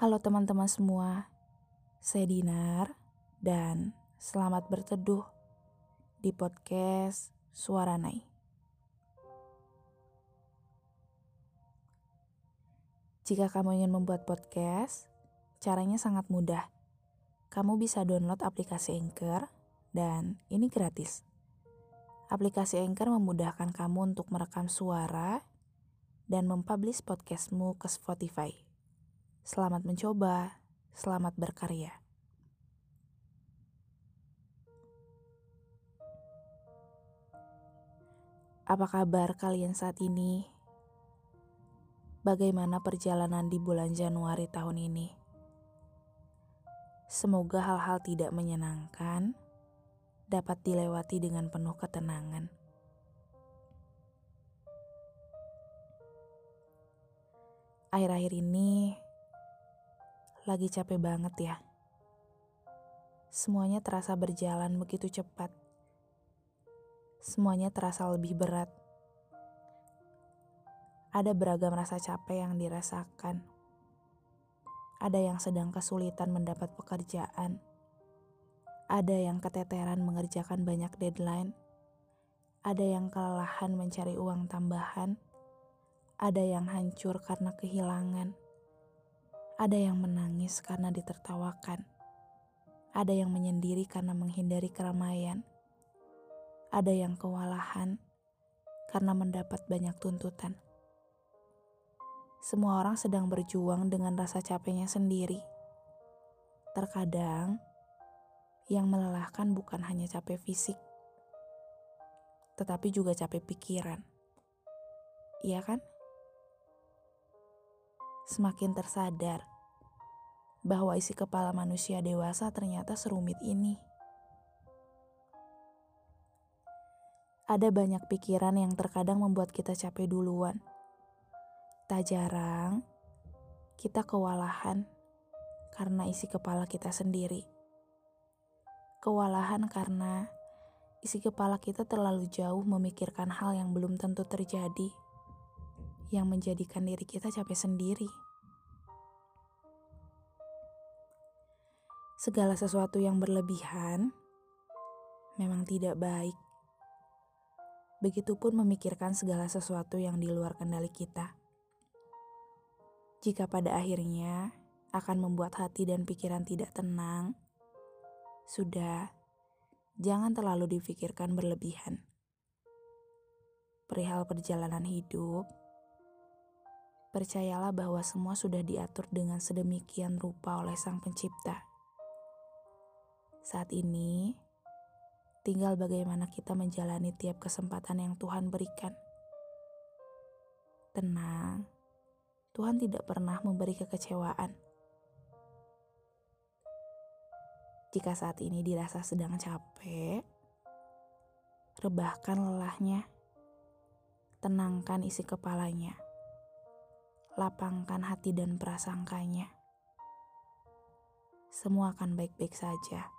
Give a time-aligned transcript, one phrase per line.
[0.00, 1.28] Halo teman-teman semua,
[2.00, 2.96] saya Dinar
[3.36, 5.28] dan selamat berteduh
[6.24, 8.24] di podcast Suara Nai.
[13.28, 15.04] Jika kamu ingin membuat podcast,
[15.60, 16.72] caranya sangat mudah.
[17.52, 19.52] Kamu bisa download aplikasi Anchor
[19.92, 21.28] dan ini gratis.
[22.32, 25.44] Aplikasi Anchor memudahkan kamu untuk merekam suara
[26.24, 28.69] dan mempublish podcastmu ke Spotify.
[29.40, 30.60] Selamat mencoba,
[30.92, 31.96] selamat berkarya.
[38.68, 40.44] Apa kabar kalian saat ini?
[42.20, 45.08] Bagaimana perjalanan di bulan Januari tahun ini?
[47.08, 49.32] Semoga hal-hal tidak menyenangkan
[50.28, 52.52] dapat dilewati dengan penuh ketenangan.
[57.90, 58.99] Akhir-akhir ini
[60.44, 61.56] lagi capek banget ya.
[63.32, 65.52] Semuanya terasa berjalan begitu cepat.
[67.20, 68.72] Semuanya terasa lebih berat.
[71.10, 73.42] Ada beragam rasa capek yang dirasakan.
[75.00, 77.60] Ada yang sedang kesulitan mendapat pekerjaan
[78.90, 81.54] ada yang keteteran mengerjakan banyak deadline.
[82.66, 85.14] Ada yang kelelahan mencari uang tambahan.
[86.18, 88.34] Ada yang hancur karena kehilangan.
[89.60, 91.84] Ada yang menangis karena ditertawakan.
[92.96, 95.44] Ada yang menyendiri karena menghindari keramaian.
[96.72, 98.00] Ada yang kewalahan
[98.88, 100.56] karena mendapat banyak tuntutan.
[102.40, 105.44] Semua orang sedang berjuang dengan rasa capeknya sendiri.
[106.72, 107.60] Terkadang,
[108.72, 110.80] yang melelahkan bukan hanya capek fisik,
[112.56, 114.00] tetapi juga capek pikiran.
[115.44, 115.84] Iya kan?
[118.24, 119.49] Semakin tersadar
[120.60, 123.80] bahwa isi kepala manusia dewasa ternyata serumit ini.
[127.50, 130.62] Ada banyak pikiran yang terkadang membuat kita capek duluan.
[131.90, 132.86] Tak jarang
[133.80, 134.86] kita kewalahan
[135.74, 137.60] karena isi kepala kita sendiri
[139.00, 140.28] kewalahan karena
[141.00, 144.92] isi kepala kita terlalu jauh memikirkan hal yang belum tentu terjadi,
[146.12, 148.29] yang menjadikan diri kita capek sendiri.
[152.20, 154.12] Segala sesuatu yang berlebihan
[155.40, 156.36] memang tidak baik.
[158.04, 161.32] Begitupun memikirkan segala sesuatu yang di luar kendali kita.
[163.24, 164.52] Jika pada akhirnya
[164.92, 167.40] akan membuat hati dan pikiran tidak tenang,
[168.44, 169.16] sudah,
[169.96, 172.04] jangan terlalu difikirkan berlebihan.
[173.88, 175.48] Perihal perjalanan hidup,
[177.16, 181.69] percayalah bahwa semua sudah diatur dengan sedemikian rupa oleh Sang Pencipta.
[183.50, 184.30] Saat ini,
[185.42, 188.94] tinggal bagaimana kita menjalani tiap kesempatan yang Tuhan berikan.
[190.94, 191.66] Tenang,
[192.54, 194.54] Tuhan tidak pernah memberi kekecewaan.
[197.90, 200.22] Jika saat ini dirasa sedang capek,
[201.82, 203.02] rebahkan lelahnya,
[204.38, 205.98] tenangkan isi kepalanya,
[207.34, 209.50] lapangkan hati dan prasangkanya.
[211.50, 213.10] Semua akan baik-baik saja.